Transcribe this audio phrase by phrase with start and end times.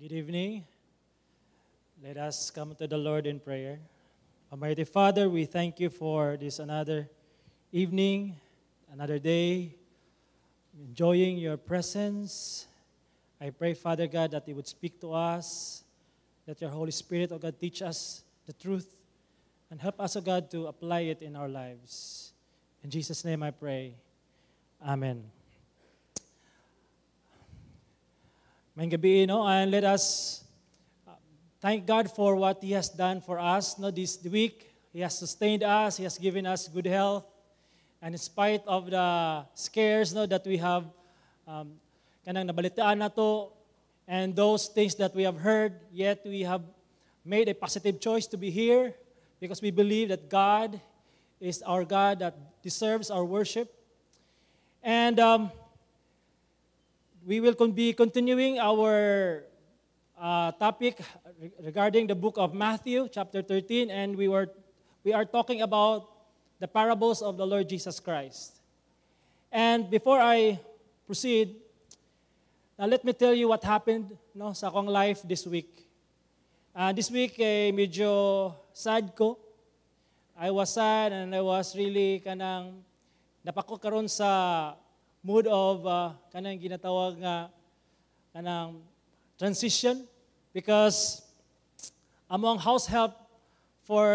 [0.00, 0.64] Good evening.
[2.02, 3.80] Let us come to the Lord in prayer.
[4.50, 7.06] Almighty Father, we thank you for this another
[7.70, 8.36] evening,
[8.90, 9.74] another day,
[10.88, 12.66] enjoying your presence.
[13.42, 15.84] I pray, Father God, that you would speak to us,
[16.46, 18.96] that your Holy Spirit, oh God, teach us the truth
[19.70, 22.32] and help us, oh God, to apply it in our lives.
[22.82, 23.96] In Jesus' name I pray.
[24.82, 25.39] Amen.
[28.76, 29.46] May gabi, no?
[29.46, 30.44] And let us
[31.06, 31.12] uh,
[31.60, 34.70] thank God for what He has done for us no, this week.
[34.92, 37.24] He has sustained us, He has given us good health.
[38.00, 40.84] And in spite of the scares no, that we have,
[41.48, 41.72] um,
[42.26, 43.48] kanang nabalitaan na to,
[44.06, 46.62] and those things that we have heard, yet we have
[47.24, 48.94] made a positive choice to be here
[49.40, 50.80] because we believe that God
[51.40, 53.74] is our God that deserves our worship.
[54.82, 55.50] And um,
[57.30, 59.46] we will be continuing our
[60.18, 60.98] uh, topic
[61.62, 64.50] regarding the book of Matthew, chapter 13, and we were
[65.06, 66.10] we are talking about
[66.58, 68.58] the parables of the Lord Jesus Christ.
[69.46, 70.58] And before I
[71.06, 71.54] proceed,
[72.74, 75.86] now let me tell you what happened no, sa akong life this week.
[76.74, 79.38] Uh, this week, eh, medyo sad ko.
[80.34, 82.82] I was sad and I was really kanang
[83.46, 84.74] napako karon sa
[85.20, 87.52] mood of uh, kanang ginatawag nga
[88.32, 88.80] kanang
[89.36, 90.08] transition
[90.56, 91.20] because
[92.24, 93.12] among house help
[93.84, 94.08] for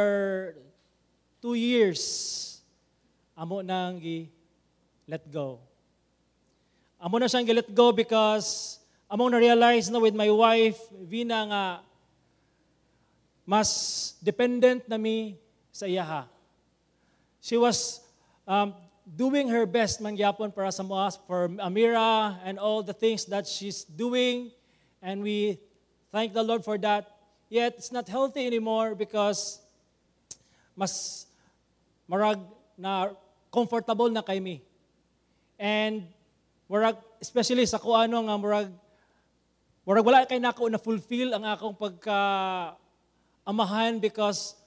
[1.42, 2.02] two years
[3.38, 4.34] amo nang gi
[5.06, 5.62] let go.
[6.98, 11.64] Amo na siyang let go because amo na realize na with my wife Vina nga
[13.46, 13.70] mas
[14.26, 15.38] dependent na mi
[15.70, 16.26] sa iyaha.
[17.46, 18.02] She was
[18.50, 18.74] um,
[19.06, 23.86] doing her best mangyapon para sa mga for Amira and all the things that she's
[23.86, 24.50] doing
[25.06, 25.62] and we
[26.10, 27.14] thank the Lord for that.
[27.46, 29.62] Yet it's not healthy anymore because
[30.74, 31.30] mas
[32.10, 32.42] marag
[32.74, 33.14] na
[33.54, 34.66] comfortable na kay me.
[35.62, 36.10] And
[36.66, 38.74] marag especially sa kuano nga marag
[39.86, 42.18] marag wala kay nako na fulfill ang akong pagka
[43.46, 44.58] amahan because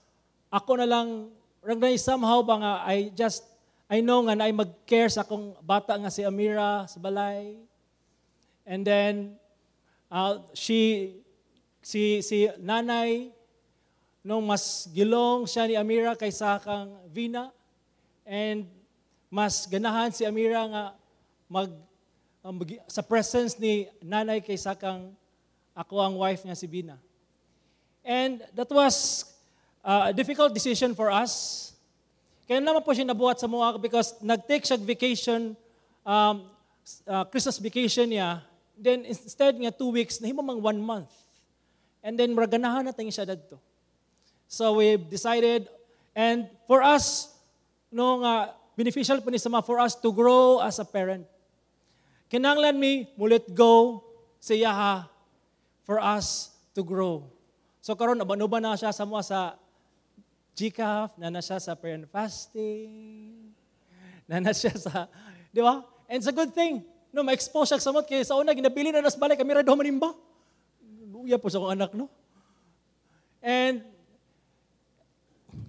[0.54, 3.47] ako na lang rag na somehow ba nga I just
[3.88, 7.56] I know nga na ay mag-care sa akong bata nga si Amira sa balay.
[8.68, 9.40] And then,
[10.12, 11.16] uh, she,
[11.80, 13.32] si, si nanay,
[14.20, 17.48] nung mas gilong siya ni Amira kaysa kang Vina,
[18.28, 18.68] and
[19.32, 20.84] mas ganahan si Amira nga
[21.48, 21.72] mag,
[22.44, 22.60] um,
[22.92, 25.16] sa presence ni nanay kaysa kang
[25.72, 27.00] ako ang wife nga si Vina.
[28.04, 29.24] And that was
[29.80, 31.72] uh, a difficult decision for us
[32.48, 35.52] kaya naman po siya nabuhat sa mga because nag-take siya vacation,
[36.00, 36.48] um,
[37.04, 38.40] uh, Christmas vacation niya,
[38.72, 41.12] then instead nga two weeks, nahimo mang one month.
[42.00, 43.60] And then maraganahan natin siya dadto.
[44.48, 45.68] So we decided,
[46.16, 47.36] and for us,
[47.92, 51.28] no nga, beneficial po ni sama for us to grow as a parent.
[52.32, 54.00] Kinanglan mi, mulit go
[54.40, 55.04] sa yaha
[55.84, 57.28] for us to grow.
[57.84, 59.38] So karon abanuba na siya sa mga sa
[60.58, 63.54] GCAF, na na siya sa prayer and fasting,
[64.26, 65.06] na na siya sa,
[65.54, 65.86] di ba?
[66.10, 66.82] And it's a good thing.
[67.14, 70.10] No, ma-expose siya sa mot, kaya sa una, ginabili na nas balik, kami rado manimba.
[71.14, 72.10] Luya po sa akong anak, no?
[73.38, 73.86] And,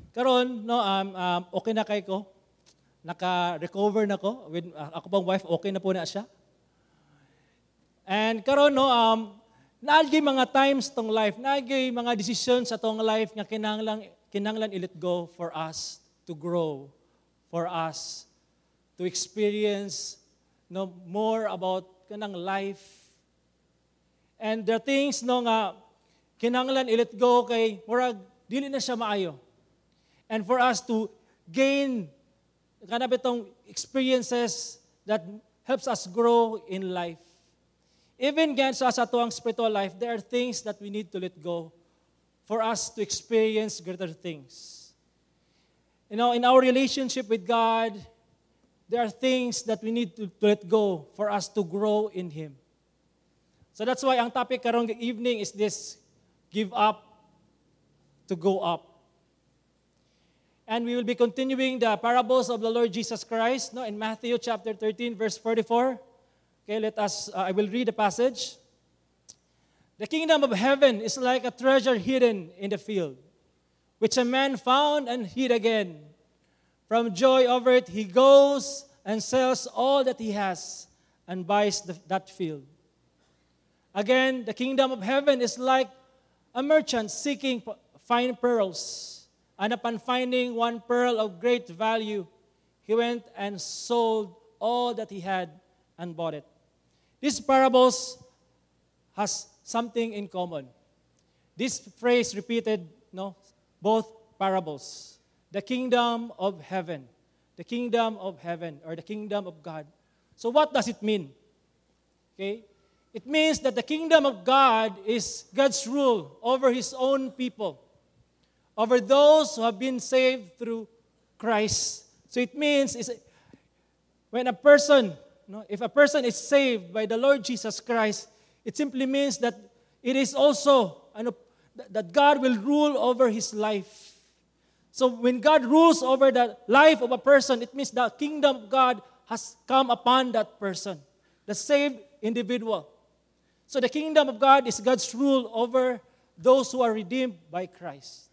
[0.10, 2.26] karon no, um, um, okay na kay ko.
[3.06, 4.50] Naka-recover na ko.
[4.50, 6.26] With, uh, ako pang wife, okay na po na siya.
[8.10, 9.38] And karon no, um,
[9.80, 14.96] naagay mga times tong life, naagay mga decisions sa tong life nga kinahanglang kinanglan i-let
[14.98, 16.90] go for us to grow,
[17.50, 18.30] for us
[18.98, 20.22] to experience
[20.70, 23.10] no more about kanang life.
[24.40, 25.74] And the things no nga
[26.38, 29.36] kinanglan i-let go kay murag dili na siya maayo.
[30.30, 31.10] And for us to
[31.50, 32.08] gain
[32.86, 34.78] kana bitong experiences
[35.10, 35.26] that
[35.66, 37.20] helps us grow in life.
[38.20, 41.34] Even gan sa sa tuang spiritual life, there are things that we need to let
[41.42, 41.74] go
[42.50, 44.92] for us to experience greater things.
[46.10, 47.94] You know, in our relationship with God,
[48.90, 52.32] there are things that we need to, to let go for us to grow in
[52.32, 52.58] Him.
[53.72, 56.02] So that's why ang topic karong evening is this,
[56.50, 57.06] give up
[58.28, 58.98] to go up.
[60.66, 64.36] And we will be continuing the parables of the Lord Jesus Christ no, in Matthew
[64.40, 66.02] chapter 13, verse 44.
[66.66, 68.58] Okay, let us, uh, I will read the passage.
[70.00, 73.18] The kingdom of heaven is like a treasure hidden in the field,
[74.00, 76.00] which a man found and hid again.
[76.88, 80.88] From joy over it, he goes and sells all that he has
[81.28, 82.64] and buys the, that field.
[83.94, 85.90] Again, the kingdom of heaven is like
[86.56, 87.62] a merchant seeking
[88.06, 89.28] fine pearls.
[89.60, 92.26] And upon finding one pearl of great value,
[92.84, 95.50] he went and sold all that he had
[95.98, 96.46] and bought it.
[97.20, 98.18] These parables
[99.20, 100.66] has something in common.
[101.58, 103.36] This phrase repeated, no,
[103.82, 104.08] both
[104.40, 105.18] parables.
[105.52, 107.04] The kingdom of heaven,
[107.58, 109.86] the kingdom of heaven, or the kingdom of God.
[110.38, 111.34] So what does it mean?
[112.36, 112.64] Okay,
[113.14, 117.84] it means that the kingdom of God is God's rule over his own people,
[118.78, 120.88] over those who have been saved through
[121.38, 122.06] Christ.
[122.30, 123.12] So it means is
[124.30, 125.12] when a person,
[125.46, 128.30] no, if a person is saved by the Lord Jesus Christ,
[128.66, 129.56] it simply means that
[130.04, 131.36] it is also ano,
[131.90, 134.14] that God will rule over his life.
[134.92, 138.70] So when God rules over the life of a person, it means the kingdom of
[138.70, 141.00] God has come upon that person,
[141.46, 142.90] the saved individual.
[143.68, 146.02] So the kingdom of God is God's rule over
[146.38, 148.30] those who are redeemed by Christ.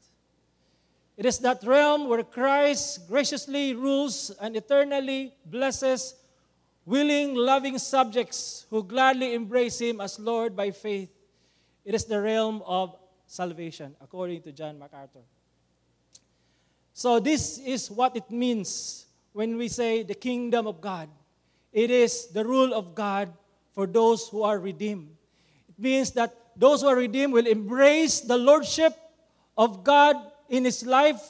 [1.17, 6.15] It is that realm where Christ graciously rules and eternally blesses
[6.87, 11.11] willing, loving subjects who gladly embrace Him as Lord by faith.
[11.85, 12.97] It is the realm of
[13.27, 15.27] salvation, according to John MacArthur.
[16.95, 21.11] So, this is what it means when we say the kingdom of God.
[21.73, 23.29] It is the rule of God
[23.75, 25.11] for those who are redeemed
[25.69, 28.97] It means that those who are redeemed will embrace the lordship
[29.59, 30.17] of God
[30.49, 31.21] in his life.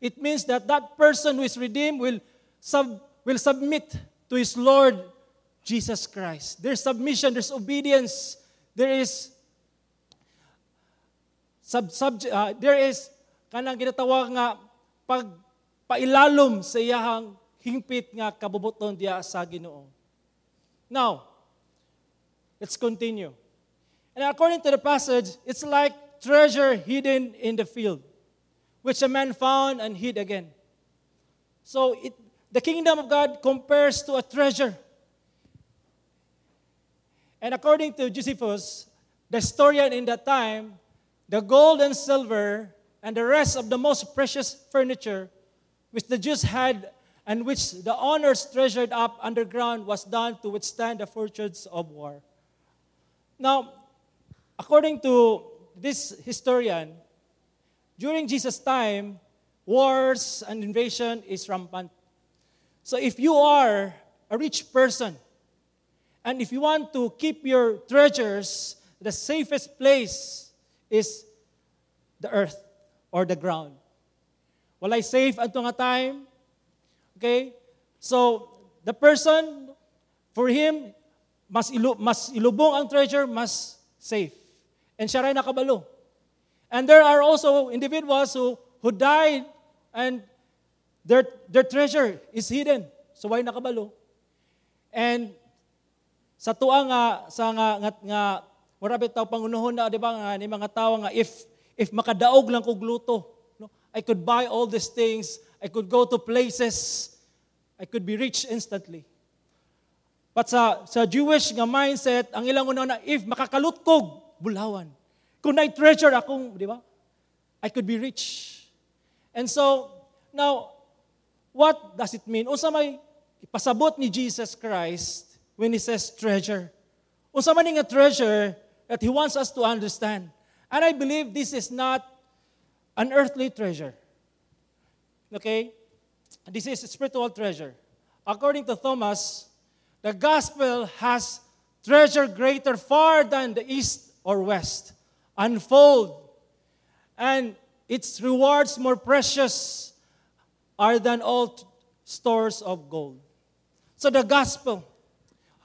[0.00, 2.20] It means that that person who is redeemed will,
[2.60, 3.90] sub, will submit
[4.28, 5.00] to his Lord
[5.64, 6.62] Jesus Christ.
[6.62, 8.36] There's submission, there's obedience,
[8.74, 9.32] there is
[11.60, 13.10] sub, sub, uh, there is
[13.52, 14.46] kanang ginatawag nga
[15.08, 15.28] pag
[15.88, 19.88] pailalom sa iyahang hingpit nga kabubuton diya sa Ginoo.
[20.88, 21.28] Now,
[22.60, 23.32] let's continue.
[24.16, 28.02] And according to the passage, it's like treasure hidden in the field,
[28.82, 30.48] which a man found and hid again.
[31.64, 32.12] So it,
[32.50, 34.76] the kingdom of God compares to a treasure.
[37.40, 38.88] And according to Josephus,
[39.30, 40.74] the historian in that time,
[41.28, 45.30] the gold and silver and the rest of the most precious furniture
[45.90, 46.90] which the Jews had
[47.26, 52.22] and which the owners treasured up underground was done to withstand the fortunes of war.
[53.38, 53.72] Now,
[54.58, 55.44] according to
[55.76, 56.94] this historian,
[57.98, 59.20] during Jesus' time,
[59.66, 61.90] wars and invasion is rampant.
[62.88, 63.92] So if you are
[64.30, 65.12] a rich person,
[66.24, 70.48] and if you want to keep your treasures, the safest place
[70.88, 71.28] is
[72.18, 72.56] the earth
[73.12, 73.76] or the ground.
[74.80, 76.24] Walay safe at nga time.
[77.18, 77.52] Okay?
[78.00, 79.68] So, the person,
[80.32, 80.94] for him,
[81.44, 84.32] mas, ilu, mas ilubong ang treasure, mas safe.
[84.98, 85.84] And siya rin nakabalo.
[86.72, 89.44] And there are also individuals who, who died
[89.92, 90.22] and
[91.08, 92.84] their, their treasure is hidden.
[93.16, 93.96] So why nakabalo?
[94.92, 95.32] And
[96.36, 97.02] sa tuwa nga,
[97.32, 98.22] sa nga, nga, nga
[98.76, 101.48] marabit tao pangunuhon na, di ba, nga, ni mga tao nga, if,
[101.80, 103.24] if makadaog lang kog luto,
[103.56, 107.16] no, I could buy all these things, I could go to places,
[107.80, 109.08] I could be rich instantly.
[110.36, 114.86] But sa, sa Jewish nga mindset, ang ilang una na, if makakalutkog, bulawan.
[115.42, 116.78] Kung na-treasure akong, di ba?
[117.58, 118.54] I could be rich.
[119.34, 119.90] And so,
[120.30, 120.77] now,
[121.58, 122.46] what does it mean?
[122.46, 123.00] Unsa may
[123.52, 126.70] pasabot ni Jesus Christ when He says treasure.
[127.34, 128.54] Unsa man nga treasure
[128.86, 130.30] that He wants us to understand.
[130.70, 132.06] And I believe this is not
[132.96, 133.92] an earthly treasure.
[135.34, 135.72] Okay?
[136.46, 137.74] This is spiritual treasure.
[138.24, 139.48] According to Thomas,
[140.00, 141.40] the gospel has
[141.84, 144.92] treasure greater far than the east or west
[145.38, 146.28] unfold,
[147.16, 147.54] and
[147.88, 149.94] its rewards more precious
[150.78, 151.64] are than all t-
[152.04, 153.18] stores of gold.
[153.96, 154.84] So the gospel,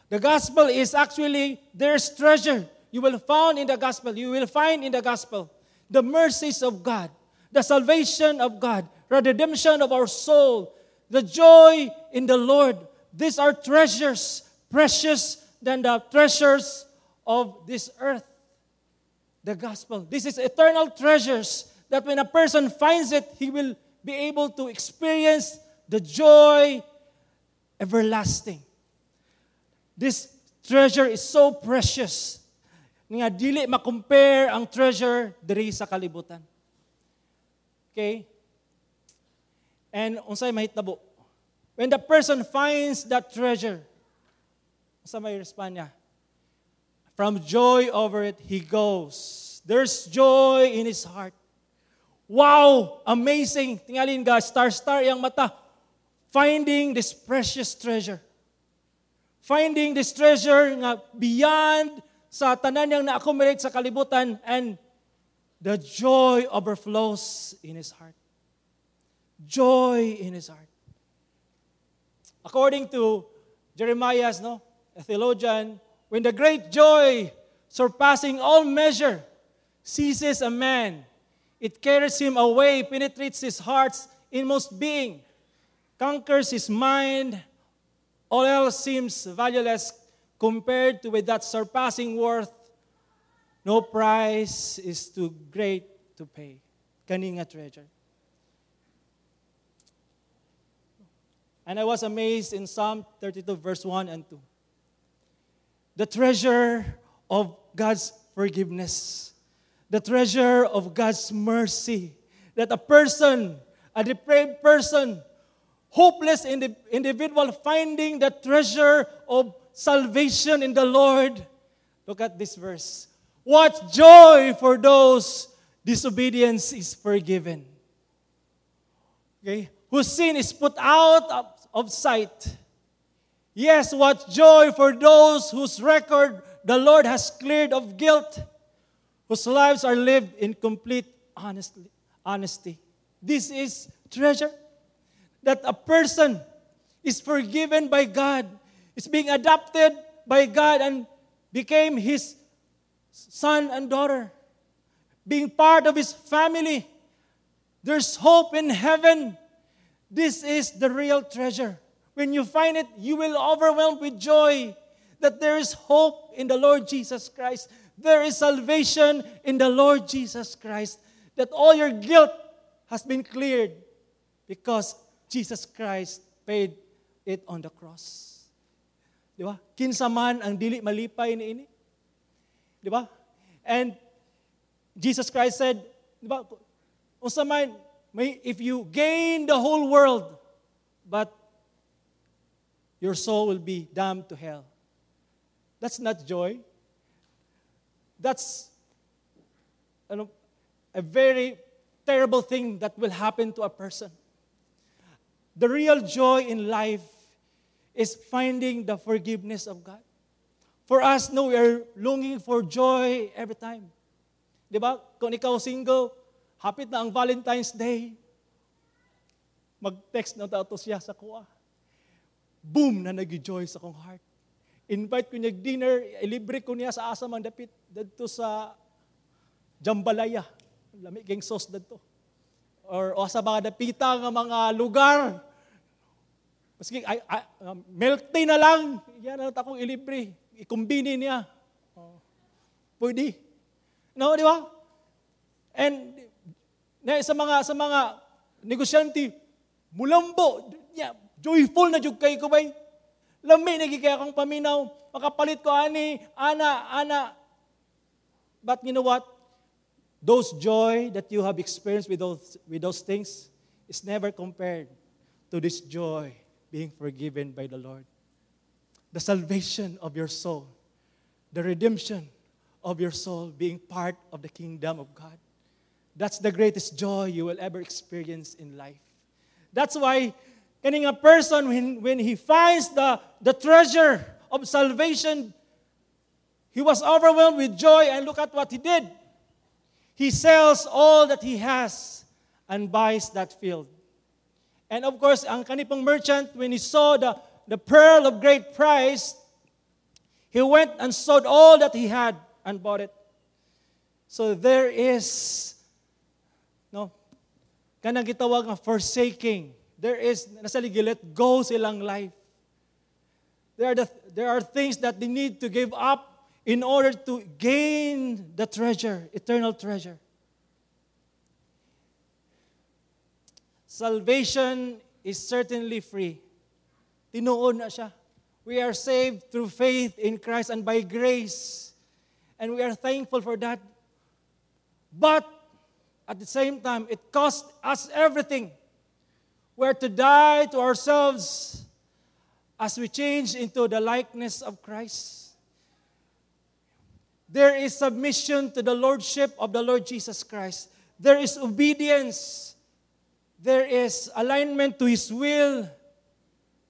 [0.10, 4.18] the gospel is actually there's treasure you will find in the gospel.
[4.18, 5.52] You will find in the gospel
[5.90, 7.10] the mercies of God,
[7.52, 10.76] the salvation of God, the redemption of our soul,
[11.10, 12.78] the joy in the Lord.
[13.12, 16.86] These are treasures precious than the treasures
[17.26, 18.26] of this earth
[19.44, 20.08] the gospel.
[20.10, 24.68] This is eternal treasures that when a person finds it, he will be able to
[24.68, 25.58] experience
[25.88, 26.84] the joy
[27.80, 28.60] everlasting.
[29.98, 30.28] This
[30.64, 32.44] treasure is so precious
[33.14, 36.42] nga dili ma-compare ang treasure diri sa kalibutan.
[37.94, 38.26] Okay?
[39.94, 40.98] And unsay mahitabo?
[41.78, 43.86] When the person finds that treasure,
[45.06, 45.90] sa may respond niya?
[47.14, 49.62] From joy over it, he goes.
[49.62, 51.38] There's joy in his heart.
[52.28, 53.02] Wow!
[53.06, 53.80] Amazing!
[53.84, 55.52] Tingalin guys, star-star yung mata.
[56.32, 58.22] Finding this precious treasure.
[59.44, 62.02] Finding this treasure nga beyond
[62.34, 64.80] sa tanan yang na-accumulate sa kalibutan and
[65.62, 68.16] the joy overflows in his heart.
[69.46, 70.72] Joy in his heart.
[72.44, 73.26] According to
[73.78, 74.62] Jeremiah's no,
[74.96, 77.32] a theologian, when the great joy
[77.70, 79.24] surpassing all measure
[79.84, 81.06] seizes a man,
[81.64, 85.22] it carries him away, penetrates his heart's inmost being,
[85.98, 87.42] conquers his mind,
[88.30, 89.94] all else seems valueless
[90.38, 92.52] compared to with that surpassing worth.
[93.64, 95.86] No price is too great
[96.18, 96.58] to pay.
[97.08, 97.86] Kaninga treasure.
[101.66, 104.38] And I was amazed in Psalm 32, verse 1 and 2.
[105.96, 106.98] The treasure
[107.30, 109.33] of God's forgiveness,
[109.94, 112.14] the treasure of God's mercy,
[112.56, 113.58] that a person,
[113.96, 115.22] a depraved person,
[115.90, 121.46] hopeless indi- individual, finding the treasure of salvation in the Lord.
[122.08, 123.08] Look at this verse.
[123.44, 125.50] What joy for those
[125.86, 127.64] disobedience is forgiven.
[129.44, 129.70] Okay?
[129.92, 132.58] Whose sin is put out of, of sight.
[133.54, 138.42] Yes, what joy for those whose record the Lord has cleared of guilt,
[139.28, 141.90] whose lives are lived in complete honesty.
[142.26, 142.80] honesty.
[143.22, 144.52] This is treasure
[145.44, 146.40] that a person
[147.04, 148.48] is forgiven by God,
[148.96, 149.94] is being adopted
[150.26, 151.06] by God, and
[151.52, 152.36] became his
[153.12, 154.32] son and daughter,
[155.28, 156.88] being part of his family.
[157.84, 159.38] There's hope in heaven.
[160.10, 161.80] This is the real treasure.
[162.14, 164.76] When you find it, you will overwhelmed with joy
[165.20, 167.70] that there is hope in the Lord Jesus Christ.
[167.98, 171.00] There is salvation in the Lord Jesus Christ.
[171.36, 172.32] That all your guilt
[172.88, 173.72] has been cleared
[174.48, 174.96] because
[175.30, 176.76] Jesus Christ paid
[177.26, 178.46] it on the cross.
[179.34, 179.58] Di ba?
[179.74, 181.66] Kinsa man ang dili malipay ni ini.
[182.84, 183.10] Di ba?
[183.66, 183.98] And
[184.94, 185.82] Jesus Christ said,
[186.22, 186.46] di ba?
[187.18, 187.74] Unsa man,
[188.14, 190.38] may, if you gain the whole world,
[191.10, 191.34] but
[193.00, 194.66] your soul will be damned to hell.
[195.80, 196.60] That's not joy.
[198.24, 198.72] That's
[200.08, 200.32] ano,
[200.96, 201.60] a very
[202.08, 204.08] terrible thing that will happen to a person.
[205.60, 207.04] The real joy in life
[207.94, 210.00] is finding the forgiveness of God.
[210.88, 213.92] For us, no, we are longing for joy every time.
[214.72, 215.04] Di ba?
[215.20, 216.16] Kung ikaw single,
[216.64, 218.16] hapit na ang Valentine's Day,
[219.84, 221.44] mag-text na to siya sa kuha.
[222.64, 223.04] Boom!
[223.04, 224.24] Na nag-joy sa kong heart.
[224.92, 228.76] Invite ko niya dinner, ilibre ko niya sa asa man dapit dito sa
[229.80, 230.44] Jambalaya.
[231.00, 232.00] Lami keng sauce dito.
[232.84, 235.40] Or o sa mga dapita nga mga lugar.
[236.76, 239.00] Maski ay, ay, um, milk tea na lang.
[239.24, 240.36] Yan ang akong ilibre.
[240.60, 241.48] Ikumbini niya.
[241.96, 242.20] Oh.
[243.00, 243.40] Pwede.
[244.20, 244.68] No, di ba?
[245.74, 246.12] And
[247.04, 248.00] na sa mga sa mga
[248.64, 249.32] negosyante,
[249.96, 252.72] mulambo, yeah, joyful na jud kay ko bay.
[253.44, 257.36] Lami na kaya akong paminaw, makapalit ko ani, ana, ana.
[258.64, 259.28] But you know what?
[260.24, 263.52] Those joy that you have experienced with those, with those things
[263.90, 264.88] is never compared
[265.52, 266.32] to this joy
[266.72, 268.06] being forgiven by the Lord.
[269.12, 270.66] The salvation of your soul,
[271.52, 272.30] the redemption
[272.84, 275.38] of your soul being part of the kingdom of God.
[276.16, 279.04] That's the greatest joy you will ever experience in life.
[279.74, 280.34] That's why
[280.84, 285.54] kaning a person when, when he finds the, the treasure of salvation,
[286.72, 289.10] he was overwhelmed with joy and look at what he did.
[290.16, 292.26] He sells all that he has
[292.68, 293.88] and buys that field.
[294.90, 297.36] And of course, ang kanipong merchant, when he saw the,
[297.68, 299.36] the pearl of great price,
[300.50, 302.36] he went and sold all that he had
[302.66, 303.14] and bought it.
[304.28, 305.76] So there is,
[306.92, 307.12] no,
[308.04, 309.74] kanang gitawag forsaking.
[310.04, 312.34] There is, nasa let go silang life.
[313.78, 317.42] There are, the, there are things that they need to give up in order to
[317.58, 320.20] gain the treasure, eternal treasure.
[323.88, 326.42] Salvation is certainly free.
[327.34, 328.12] Tinuon na siya.
[328.66, 331.94] We are saved through faith in Christ and by grace.
[332.60, 333.80] And we are thankful for that.
[335.18, 335.48] But
[336.28, 338.72] at the same time, it cost us everything.
[339.76, 341.86] We're to die to ourselves
[342.80, 345.44] as we change into the likeness of Christ.
[347.54, 350.90] there is submission to the lordship of the Lord Jesus Christ.
[351.20, 352.76] There is obedience.
[353.62, 355.88] There is alignment to his will.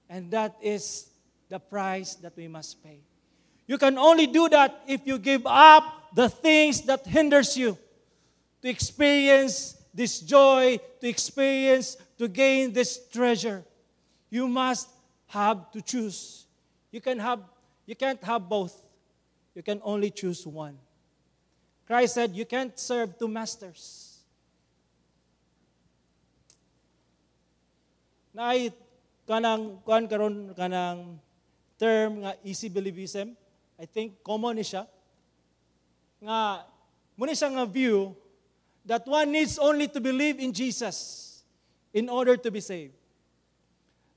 [0.08, 1.10] And that is
[1.50, 3.00] the price that we must pay.
[3.66, 7.76] You can only do that if you give up the things that hinders you
[8.62, 13.64] to experience this joy, to experience, to gain this treasure.
[14.30, 14.88] You must
[15.28, 16.46] have to choose.
[16.90, 17.42] You can have
[17.86, 18.74] you can't have both.
[19.54, 20.78] You can only choose one.
[21.86, 24.18] Christ said you can't serve two masters.
[28.34, 28.74] Na ay
[29.28, 31.18] kanang kuan karon kanang
[31.78, 33.36] term nga easy believism.
[33.78, 34.86] I think common siya.
[36.18, 36.66] Nga
[37.14, 38.14] muna siya nga view
[38.86, 41.23] that one needs only to believe in Jesus
[41.94, 42.92] in order to be saved.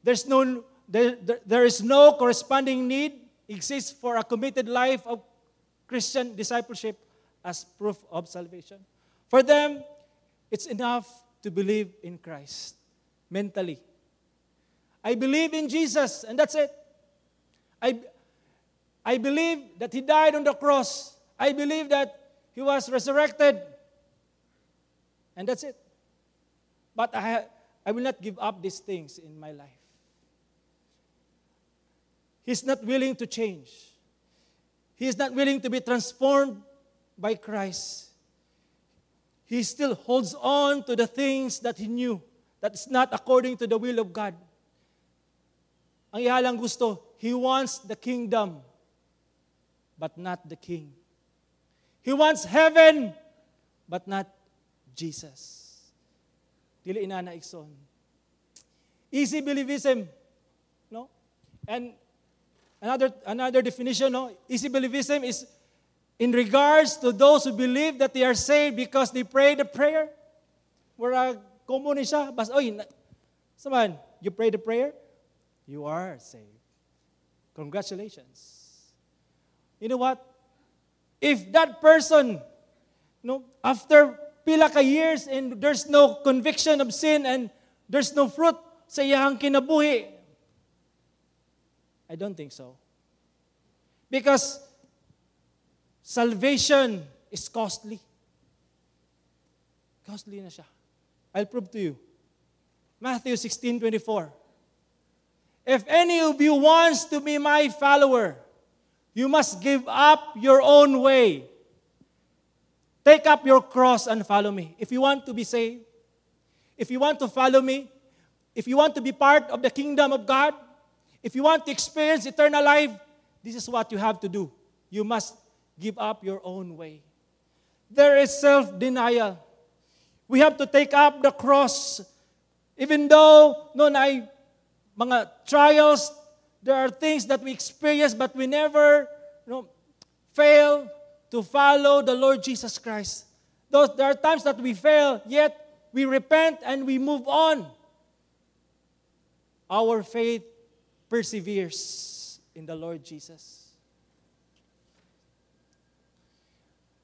[0.04, 3.14] There's no there, there, is no corresponding need
[3.50, 5.22] exists for a committed life of
[5.86, 6.98] Christian discipleship
[7.44, 8.78] as proof of salvation.
[9.28, 9.84] For them,
[10.50, 11.08] it's enough
[11.44, 12.76] to believe in Christ
[13.30, 13.80] mentally.
[15.04, 16.72] I believe in Jesus, and that's it.
[17.82, 18.00] I,
[19.06, 21.18] I believe that He died on the cross.
[21.38, 22.18] I believe that
[22.56, 23.62] He was resurrected.
[25.36, 25.76] And that's it.
[26.96, 27.46] But I,
[27.88, 29.80] I will not give up these things in my life.
[32.44, 33.72] He's not willing to change.
[34.96, 36.62] He is not willing to be transformed
[37.18, 38.10] by Christ.
[39.46, 42.22] He still holds on to the things that he knew
[42.60, 44.36] that is not according to the will of God.
[46.14, 48.58] Ang ihalang gusto, he wants the kingdom,
[49.98, 50.92] but not the king.
[52.02, 53.14] He wants heaven,
[53.88, 54.28] but not
[54.94, 55.67] Jesus.
[56.88, 57.68] Dili inana ikson.
[59.12, 60.08] Easy believism,
[60.90, 61.10] no?
[61.68, 61.94] And
[62.82, 64.38] Another, another definition, no?
[64.48, 65.46] Easy believism is
[66.20, 70.10] in regards to those who believe that they are saved because they pray the prayer.
[70.96, 72.78] Where common siya, bas, oy,
[73.56, 74.94] saman, you pray the prayer,
[75.66, 76.46] you are saved.
[77.56, 78.94] Congratulations.
[79.80, 80.24] You know what?
[81.20, 82.42] If that person,
[83.24, 87.52] no, after pila ka years and there's no conviction of sin and
[87.92, 88.56] there's no fruit
[88.88, 90.08] sa iyang kinabuhi,
[92.08, 92.80] I don't think so.
[94.08, 94.64] Because
[96.00, 98.00] salvation is costly.
[100.08, 100.64] Costly na siya.
[101.36, 102.00] I'll prove to you.
[103.04, 104.32] Matthew 16, 24.
[105.68, 108.40] If any of you wants to be my follower,
[109.12, 111.44] you must give up your own way.
[113.08, 114.76] Take up your cross and follow me.
[114.78, 115.86] If you want to be saved,
[116.76, 117.90] if you want to follow me,
[118.54, 120.54] if you want to be part of the kingdom of God,
[121.24, 122.92] if you want to experience eternal life,
[123.42, 124.52] this is what you have to do.
[124.90, 125.38] You must
[125.80, 127.02] give up your own way.
[127.90, 129.40] There is self denial.
[130.28, 132.02] We have to take up the cross.
[132.78, 134.28] Even though, no, I,
[135.00, 136.12] mga trials,
[136.62, 139.08] there are things that we experience, but we never
[139.46, 139.68] you know,
[140.34, 140.92] fail
[141.32, 143.26] to follow the Lord Jesus Christ.
[143.70, 145.56] Those, there are times that we fail, yet
[145.92, 147.66] we repent and we move on.
[149.70, 150.44] Our faith
[151.10, 153.68] perseveres in the Lord Jesus.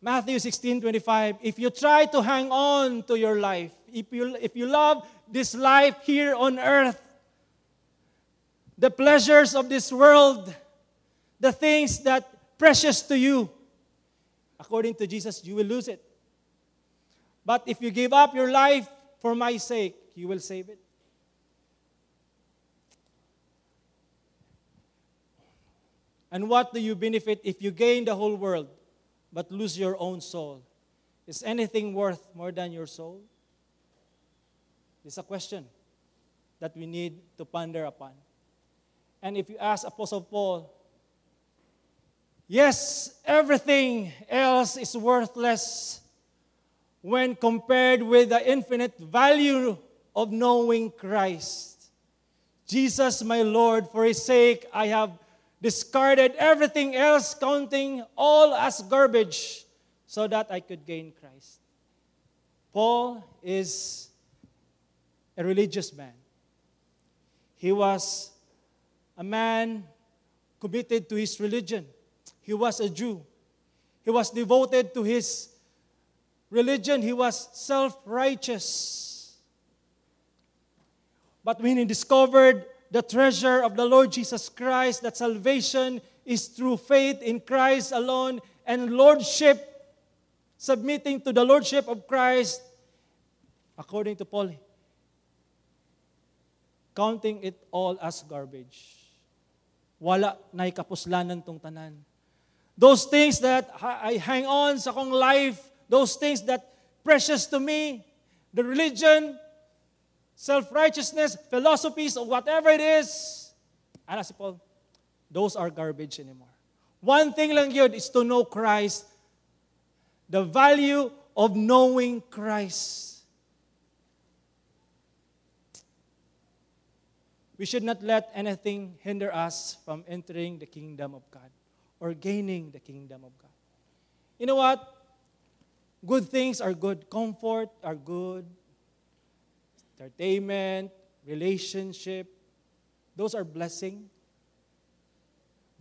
[0.01, 1.37] Matthew 16 25.
[1.41, 5.55] If you try to hang on to your life, if you, if you love this
[5.55, 7.01] life here on earth,
[8.77, 10.53] the pleasures of this world,
[11.39, 13.49] the things that precious to you,
[14.63, 16.01] according to Jesus, you will lose it.
[17.45, 18.87] But if you give up your life
[19.19, 20.79] for my sake, you will save it.
[26.31, 28.69] And what do you benefit if you gain the whole world
[29.33, 30.63] but lose your own soul?
[31.27, 33.19] Is anything worth more than your soul?
[35.05, 35.65] It's a question
[36.59, 38.13] that we need to ponder upon.
[39.21, 40.73] And if you ask Apostle Paul,
[42.53, 46.01] yes, everything else is worthless
[47.01, 49.75] when compared with the infinite value
[50.15, 51.89] of knowing Christ.
[52.67, 55.17] Jesus, my Lord, for his sake I have
[55.63, 59.65] discarded everything else, counting all as garbage,
[60.05, 61.57] so that I could gain Christ.
[62.71, 64.09] Paul is
[65.35, 66.13] a religious man.
[67.55, 68.29] He was
[69.17, 69.85] a man
[70.59, 71.87] committed to his religion.
[72.43, 73.23] He was a Jew.
[74.03, 75.49] He was devoted to his
[76.51, 77.01] religion.
[77.01, 79.39] He was self righteous.
[81.43, 86.77] But when he discovered the treasure of the Lord Jesus Christ, that salvation is through
[86.77, 89.59] faith in Christ alone and lordship,
[90.57, 92.61] submitting to the lordship of Christ,
[93.77, 94.51] according to Paul,
[96.95, 98.95] counting it all as garbage.
[99.99, 101.95] Wala na kapuslanan tong tanan.
[102.77, 108.05] Those things that I hang on sa kong life, those things that precious to me,
[108.53, 109.37] the religion,
[110.35, 113.53] self-righteousness, philosophies, or whatever it is,
[114.09, 114.59] ano si Paul?
[115.29, 116.49] Those are garbage anymore.
[117.01, 119.05] One thing lang yun is to know Christ,
[120.29, 123.21] the value of knowing Christ.
[127.57, 131.53] We should not let anything hinder us from entering the kingdom of God
[132.03, 133.55] or gaining the kingdom of God.
[134.37, 134.93] You know what?
[136.05, 137.09] Good things are good.
[137.09, 138.45] Comfort are good.
[139.97, 140.91] Entertainment,
[141.25, 142.27] relationship,
[143.15, 144.09] those are blessing.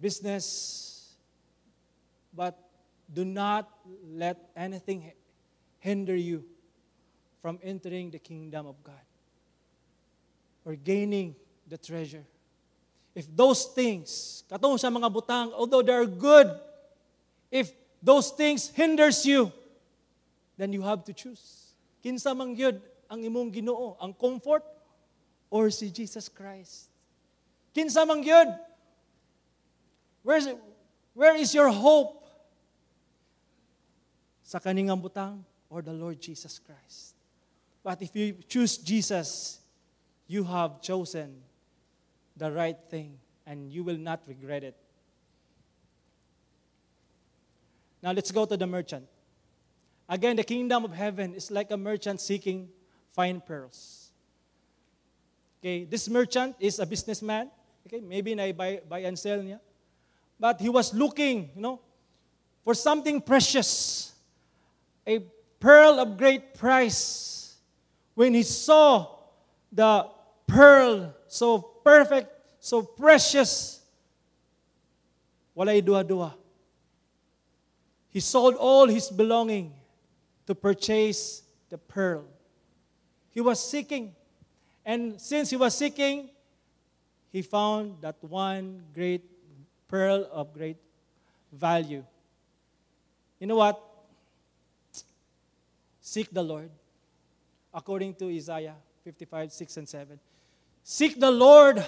[0.01, 1.17] Business.
[2.33, 2.57] But
[3.13, 3.69] do not
[4.07, 5.11] let anything
[5.81, 6.45] hinder you
[7.41, 9.03] from entering the kingdom of God
[10.65, 11.35] or gaining
[11.67, 12.23] the treasure.
[13.13, 16.49] If those things, katong sa mga butang, although they are good,
[17.53, 17.69] if
[18.01, 19.53] those things hinders you,
[20.57, 21.77] then you have to choose.
[22.01, 22.81] Kinsa man gyud
[23.13, 24.65] ang imong Ginoo, ang comfort
[25.53, 26.89] or si Jesus Christ.
[27.77, 28.49] Kinsa man gyud?
[30.25, 30.49] Where is,
[31.13, 32.25] where is your hope?
[34.41, 37.13] Sa kaningang butang or the Lord Jesus Christ.
[37.85, 39.61] But if you choose Jesus,
[40.29, 41.45] you have chosen
[42.37, 44.77] the right thing and you will not regret it.
[48.03, 49.07] Now let's go to the merchant.
[50.09, 52.69] Again, the kingdom of heaven is like a merchant seeking
[53.13, 54.11] fine pearls.
[55.61, 57.51] Okay, this merchant is a businessman.
[57.87, 59.61] Okay, maybe na buy, buy and sell niya.
[60.39, 61.81] But he was looking, you know,
[62.65, 64.13] for something precious,
[65.07, 65.21] a
[65.61, 67.57] pearl of great price.
[68.15, 69.07] When he saw
[69.71, 70.07] the
[70.47, 73.81] pearl so perfect, so precious,
[75.57, 76.33] walay duha-duha.
[78.11, 79.73] He sold all his belonging
[80.47, 82.25] to purchase the pearl.
[83.31, 84.15] He was seeking.
[84.85, 86.29] And since he was seeking,
[87.31, 89.25] he found that one great
[89.89, 90.77] pearl of great
[91.51, 92.05] value.
[93.41, 93.81] You know what?
[96.01, 96.69] Seek the Lord,
[97.73, 100.21] according to Isaiah 55, 6 and 7.
[100.83, 101.85] Seek the Lord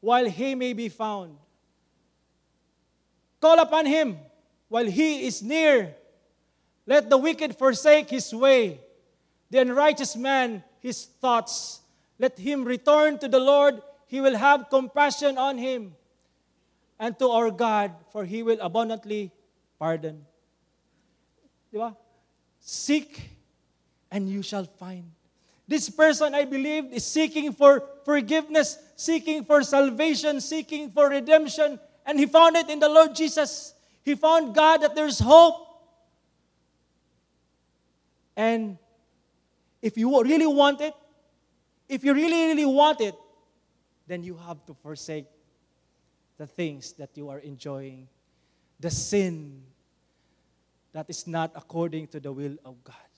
[0.00, 1.36] while he may be found.
[3.40, 4.18] Call upon him
[4.68, 5.94] while he is near.
[6.86, 8.80] Let the wicked forsake his way,
[9.50, 11.80] the unrighteous man his thoughts.
[12.18, 15.96] Let him return to the Lord, he will have compassion on him,
[17.00, 19.32] and to our God, for he will abundantly
[19.78, 20.26] pardon.
[22.60, 23.30] Seek,
[24.10, 25.10] and you shall find.
[25.66, 32.18] This person, I believe, is seeking for forgiveness, seeking for salvation, seeking for redemption, and
[32.18, 33.74] he found it in the Lord Jesus.
[34.02, 35.66] He found God that there's hope.
[38.36, 38.76] And
[39.80, 40.92] if you really want it,
[41.88, 43.14] if you really, really want it,
[44.06, 45.26] then you have to forsake
[46.36, 48.08] the things that you are enjoying,
[48.80, 49.62] the sin
[50.92, 53.13] that is not according to the will of God.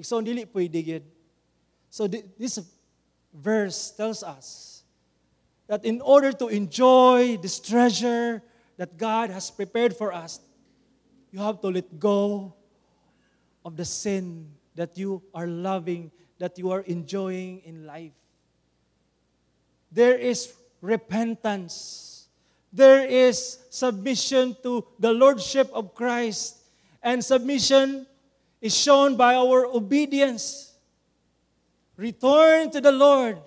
[0.00, 1.04] So, dili pwede yun.
[1.90, 2.58] So, this
[3.32, 4.82] verse tells us
[5.68, 8.42] that in order to enjoy this treasure
[8.76, 10.40] that God has prepared for us,
[11.30, 12.54] you have to let go
[13.64, 18.12] of the sin that you are loving, that you are enjoying in life.
[19.92, 22.26] There is repentance.
[22.72, 26.58] There is submission to the Lordship of Christ.
[27.02, 28.06] And submission
[28.62, 30.72] is shown by our obedience.
[31.98, 33.42] Return to the Lord.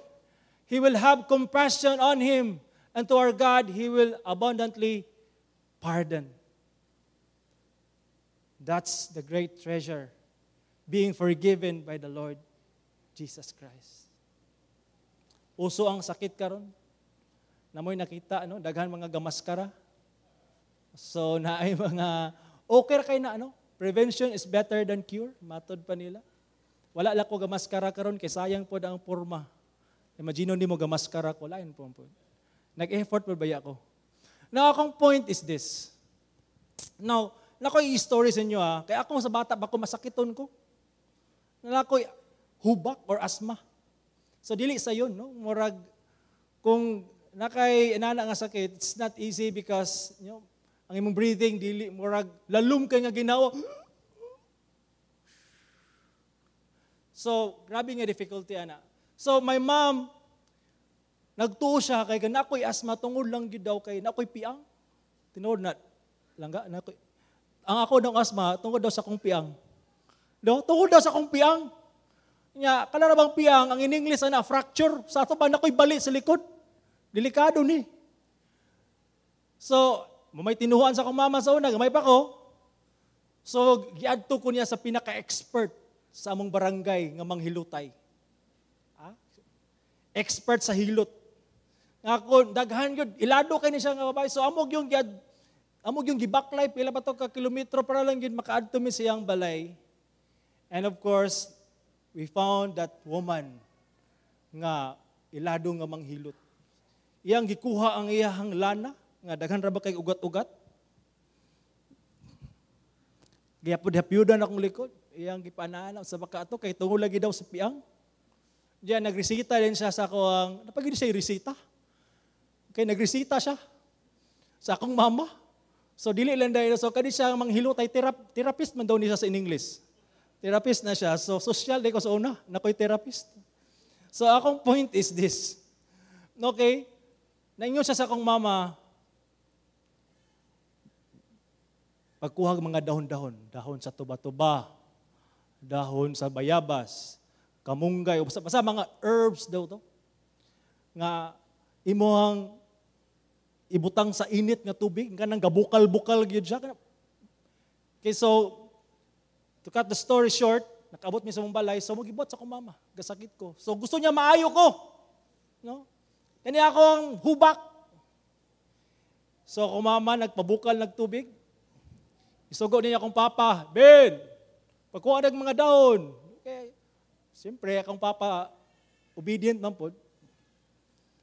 [0.68, 2.60] He will have compassion on him.
[2.96, 5.04] And to our God, He will abundantly
[5.84, 6.32] pardon.
[8.56, 10.10] That's the great treasure,
[10.88, 12.40] being forgiven by the Lord
[13.12, 14.08] Jesus Christ.
[15.60, 16.72] Uso ang sakit karon.
[17.76, 19.68] Namoy nakita ano, daghan mga gamaskara.
[20.96, 22.32] So naay mga
[22.64, 26.24] okay kay na ano, Prevention is better than cure, matod pa nila.
[26.96, 29.44] Wala la ko gamaskara karon kay sayang po ang porma.
[30.16, 32.08] Imagine ni mo gamaskara ko lain po po.
[32.80, 33.76] Nag-effort pa ba ako?
[34.48, 35.92] Now, akong point is this.
[36.96, 38.84] Now, nako i story sa inyo ha.
[38.88, 40.48] Kaya ako sa bata ba ko masakiton ko?
[41.60, 42.00] Nako
[42.64, 43.60] hubak or asma.
[44.40, 45.36] So dili sa yon no.
[45.36, 45.76] Murag
[46.64, 47.04] kung
[47.36, 50.42] nakay inana nga sakit, it's not easy because you know,
[50.86, 53.50] ang imong breathing dili murag lalum kay nga ginawa.
[57.16, 58.78] So, grabe nga difficulty ana.
[59.18, 60.12] So, my mom
[61.36, 64.62] nagtuo siya kay kana ako'y asma tungod lang gid daw kay nakoy piang.
[65.34, 65.74] Tinuod na
[66.38, 66.96] langga na ako'y
[67.66, 69.50] ang ako ng asma tungod daw sa kong piang.
[70.38, 71.74] Do, tungod daw sa kong piang.
[72.56, 76.14] Nya, kala bang piang ang in English ana fracture sa ato pa nakoy bali sa
[76.14, 76.40] likod.
[77.10, 77.82] Delikado ni.
[79.58, 80.06] So,
[80.44, 82.36] may tinuhuan sa akong mama sa una, gamay pa ko.
[83.46, 85.70] So, giadto ko niya sa pinaka-expert
[86.10, 87.94] sa among barangay nga manghilutay.
[89.00, 89.14] Ha?
[90.18, 91.08] Expert sa hilot.
[92.02, 94.28] Nga ko, daghan yun, ilado kay ni siya nga babae.
[94.28, 95.08] So, amog yung giad,
[95.86, 99.72] amog yung gibaklay, pila pa to ka kilometro para lang yun makaadto mi siyang balay.
[100.68, 101.54] And of course,
[102.12, 103.56] we found that woman
[104.56, 106.36] nga ilado nga manghilot.
[107.22, 108.92] Iyang gikuha ang iyahang lana,
[109.26, 110.46] nga daghan ra ba kay ugat-ugat?
[113.66, 114.94] Gihapod-hapyudan akong likod.
[115.18, 117.82] Iyang gipanaan sa baka ato kay tungo lagi daw sa piang.
[118.86, 121.58] Diyan nagresita din siya sa ako ang napagid siya resita.
[122.70, 123.58] Kay nagresita siya
[124.62, 125.26] sa akong mama.
[125.98, 129.34] So dili lang dahil so kadi siya manghilotay terap, therapist man daw niya sa in
[129.34, 129.82] English.
[130.38, 131.18] Therapist na siya.
[131.18, 133.26] So social day ko sa una, nakoy therapist.
[134.14, 135.58] So akong point is this.
[136.38, 136.86] Okay?
[137.58, 138.78] Naingon siya sa akong mama,
[142.26, 144.74] pagkuha mga dahon-dahon, dahon sa tuba-tuba,
[145.62, 147.22] dahon sa bayabas,
[147.62, 149.78] kamunggay, basta, basta mga herbs daw to.
[150.98, 151.38] Nga
[151.86, 152.50] imuhang
[153.70, 156.74] ibutang sa init nga tubig, nga nang gabukal-bukal gyud siya.
[158.02, 158.58] Okay, so
[159.62, 162.74] to cut the story short, nakabot mi sa mong balay, so magibot sa akong mama,
[162.98, 163.54] gasakit ko.
[163.62, 164.68] So gusto niya maayo ko.
[165.62, 165.86] No?
[166.42, 167.62] Kani akong hubak.
[169.46, 171.30] So ako mama nagpabukal nagtubig,
[172.56, 174.16] Isugo niya akong papa, Ben,
[174.96, 176.16] pagkuha ng mga daon.
[176.40, 176.72] Okay.
[177.36, 178.48] Siyempre, akong papa,
[179.12, 179.92] obedient man po.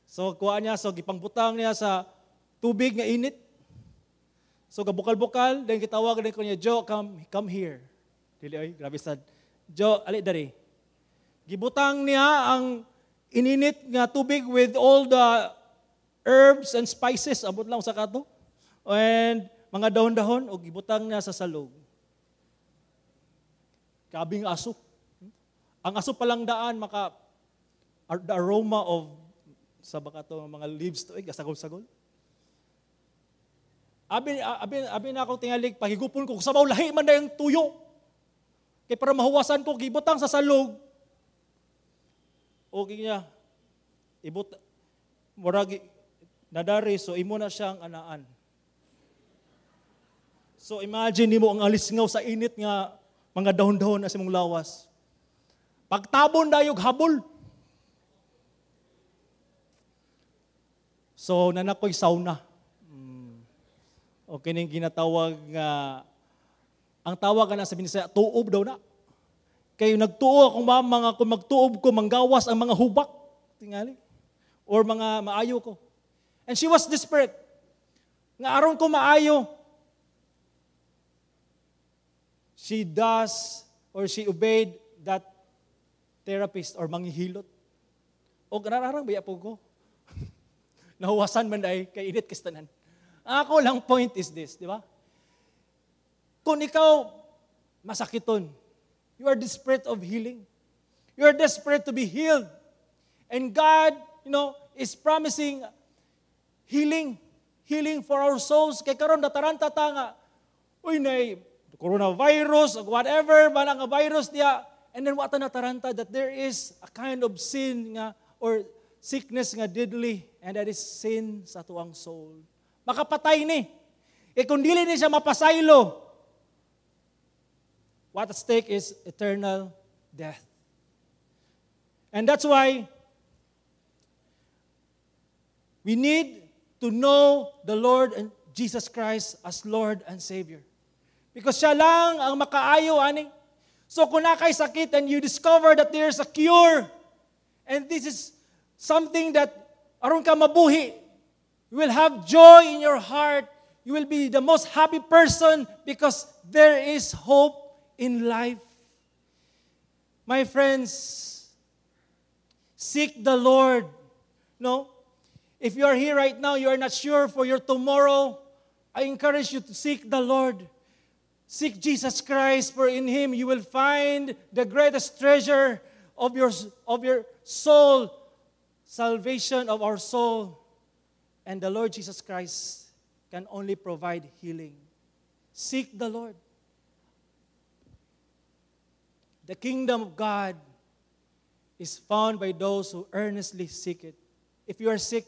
[0.04, 2.04] So, kuha niya, so gipangbutang niya sa
[2.60, 3.32] tubig nga init.
[4.68, 7.80] So, gabukal-bukal, then kitawag din ko niya, Joe, come, come here.
[8.36, 9.24] Dili, ay, grabe sad.
[9.72, 10.52] Joe, ali dari.
[11.48, 12.84] Gibutang niya ang
[13.32, 15.48] ininit nga tubig with all the
[16.28, 17.40] herbs and spices.
[17.40, 18.28] Abot lang sa kato.
[18.84, 21.72] And mga dahon-dahon o gibutang niya sa salog.
[24.12, 24.76] Kabing aso.
[25.80, 27.16] Ang aso palang daan maka
[28.20, 29.16] the aroma of
[29.80, 31.82] sa baka to mga leaves to, eh, gasagol-sagol.
[34.12, 37.80] Abi, abi, abi na ako tingalig, pahigupon ko, sabaw lahi man na yung tuyo.
[38.84, 40.76] Kaya para mahuwasan ko, gibutang sa salog.
[42.68, 43.24] O niya,
[44.20, 44.52] ibut,
[45.32, 45.80] murag,
[46.52, 48.22] nadari, so imo na siyang anaan.
[50.62, 52.94] So imagine mo ang alisngaw sa init nga
[53.34, 54.86] mga dahon-dahon sa mong lawas.
[55.90, 57.18] Pagtabon dayog habol.
[61.18, 62.38] So nanakoy sauna.
[62.86, 63.42] Hmm.
[64.38, 65.66] Okay ning ginatawag nga
[67.02, 68.78] ang tawag na sa Binisaya, tuob daw na.
[69.74, 73.10] Kayo nagtuo akong mama nga kung magtuob ko, manggawas ang mga hubak.
[73.58, 73.98] Tingali.
[74.62, 75.74] Or mga maayo ko.
[76.46, 77.34] And she was desperate.
[78.38, 79.50] Nga aron ko maayo,
[82.62, 85.26] she does or she obeyed that
[86.22, 87.42] therapist or manghihilot.
[88.46, 89.52] O nararang baya po ko.
[91.02, 92.70] Nahuwasan man dahil kay init kistanan.
[93.26, 94.78] Ako lang point is this, di ba?
[96.46, 97.10] Kung ikaw
[97.82, 98.46] masakiton,
[99.18, 100.46] you are desperate of healing.
[101.18, 102.46] You are desperate to be healed.
[103.26, 105.66] And God, you know, is promising
[106.66, 107.18] healing.
[107.66, 108.82] Healing for our souls.
[108.82, 110.06] Kay karon dataranta ta nga,
[110.82, 111.38] uy, nay,
[111.82, 114.62] coronavirus, or whatever, man ang virus niya.
[114.94, 118.62] And then wata na taranta that there is a kind of sin nga, or
[119.02, 122.38] sickness nga deadly, and that is sin sa tuang soul.
[122.86, 123.66] Makapatay ni.
[124.30, 125.98] E kung dili ni siya mapasaylo,
[128.14, 129.74] what at stake is eternal
[130.14, 130.40] death.
[132.12, 132.86] And that's why
[135.82, 136.46] we need
[136.80, 140.60] to know the Lord and Jesus Christ as Lord and Savior.
[141.32, 143.28] Because siya lang ang makaayo, ani.
[143.88, 146.88] So kung nakay sakit and you discover that there's a cure,
[147.66, 148.32] and this is
[148.76, 149.52] something that
[150.02, 150.92] aron ka mabuhi,
[151.70, 153.48] you will have joy in your heart,
[153.84, 157.56] you will be the most happy person because there is hope
[157.98, 158.58] in life.
[160.26, 161.50] My friends,
[162.76, 163.86] seek the Lord.
[164.58, 164.88] No?
[165.58, 168.38] If you are here right now, you are not sure for your tomorrow,
[168.94, 170.68] I encourage you to seek the Lord.
[171.52, 175.84] Seek Jesus Christ, for in Him you will find the greatest treasure
[176.16, 176.48] of your,
[176.88, 178.08] of your soul,
[178.88, 180.64] salvation of our soul.
[181.44, 182.88] And the Lord Jesus Christ
[183.30, 184.72] can only provide healing.
[185.52, 186.36] Seek the Lord.
[189.44, 190.56] The kingdom of God
[191.78, 194.14] is found by those who earnestly seek it.
[194.66, 195.26] If you are sick,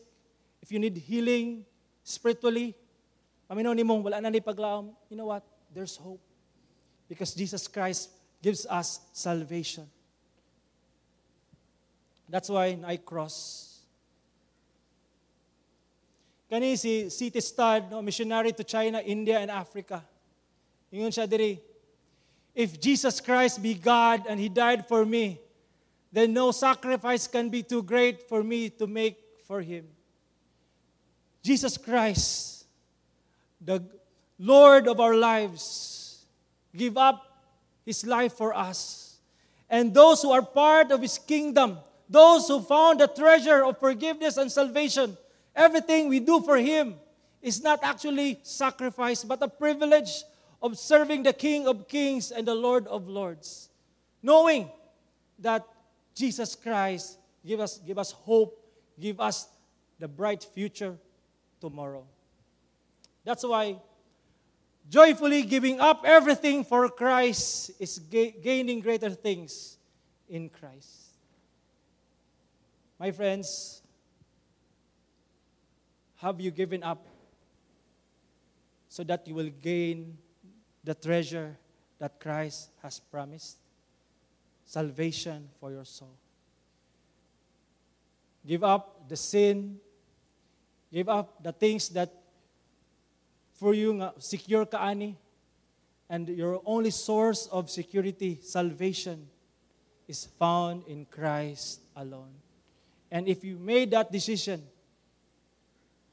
[0.63, 1.67] if you need healing
[2.03, 2.75] spiritually,
[3.45, 5.45] paminaw ni mong wala na ni paglaom, you know what?
[5.75, 6.21] There's hope.
[7.09, 8.11] Because Jesus Christ
[8.41, 9.87] gives us salvation.
[12.29, 13.81] That's why I cross.
[16.51, 17.41] Kani si C.T.
[17.41, 20.05] Studd, no, missionary to China, India, and Africa.
[20.93, 21.59] Ingon siya diri,
[22.55, 25.41] if Jesus Christ be God and He died for me,
[26.13, 29.85] then no sacrifice can be too great for me to make for Him.
[31.43, 32.65] Jesus Christ,
[33.61, 33.83] the
[34.39, 36.27] Lord of our lives,
[36.77, 37.25] give up
[37.85, 39.19] His life for us.
[39.71, 44.37] And those who are part of His kingdom, those who found the treasure of forgiveness
[44.37, 45.17] and salvation,
[45.55, 46.97] everything we do for Him
[47.41, 50.25] is not actually sacrifice, but a privilege
[50.63, 53.69] of serving the King of Kings and the Lord of Lords,
[54.23, 54.71] knowing
[55.39, 55.67] that
[56.15, 58.59] Jesus Christ give us, give us hope,
[58.99, 59.49] give us
[59.99, 60.97] the bright future
[61.61, 62.05] tomorrow.
[63.25, 63.77] That's why
[64.89, 69.79] joyfully giving up everything for Christ is ga- gaining greater things
[70.29, 71.17] in Christ.
[72.99, 73.83] My friends,
[76.17, 77.07] have you given up
[78.89, 80.17] so that you will gain
[80.85, 81.59] the treasure
[81.99, 83.59] that Christ has promised
[84.65, 86.15] salvation for your soul.
[88.47, 89.79] Give up the sin,
[90.93, 92.13] give up the things that
[93.65, 95.17] for you nga, secure ka ani,
[96.13, 99.25] and your only source of security, salvation,
[100.07, 102.37] is found in Christ alone.
[103.11, 104.61] And if you made that decision,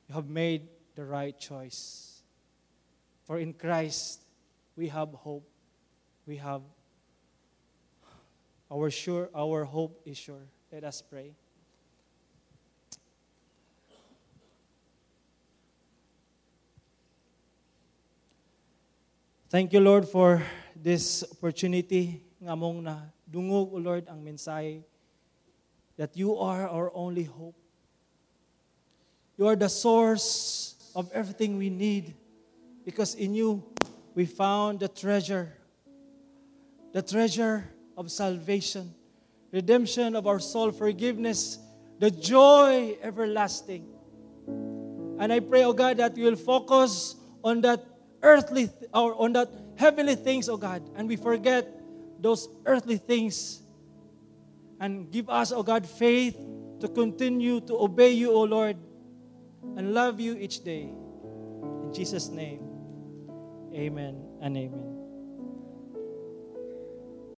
[0.08, 2.24] you have made the right choice.
[3.26, 4.24] For in Christ,
[4.78, 5.44] we have hope.
[6.26, 6.62] We have
[8.72, 10.48] our sure our hope is sure.
[10.72, 11.36] Let us pray.
[19.52, 20.40] Thank you Lord for
[20.72, 24.80] this opportunity nga mong na dungog o Lord ang mensahe
[26.00, 27.60] that you are our only hope.
[29.36, 32.16] You are the source of everything we need
[32.88, 33.60] because in you
[34.16, 35.52] we found the treasure,
[36.96, 37.68] the treasure
[38.00, 38.96] of salvation,
[39.52, 41.60] redemption of our soul, forgiveness,
[42.00, 43.84] the joy everlasting.
[45.20, 47.91] And I pray, oh God, that we will focus on that
[48.22, 51.68] earthly or on that heavenly things, oh God, and we forget
[52.20, 53.62] those earthly things.
[54.80, 56.38] And give us, oh God, faith
[56.80, 58.78] to continue to obey you, oh Lord,
[59.78, 60.90] and love you each day.
[61.84, 62.68] In Jesus' name.
[63.74, 65.01] Amen and amen.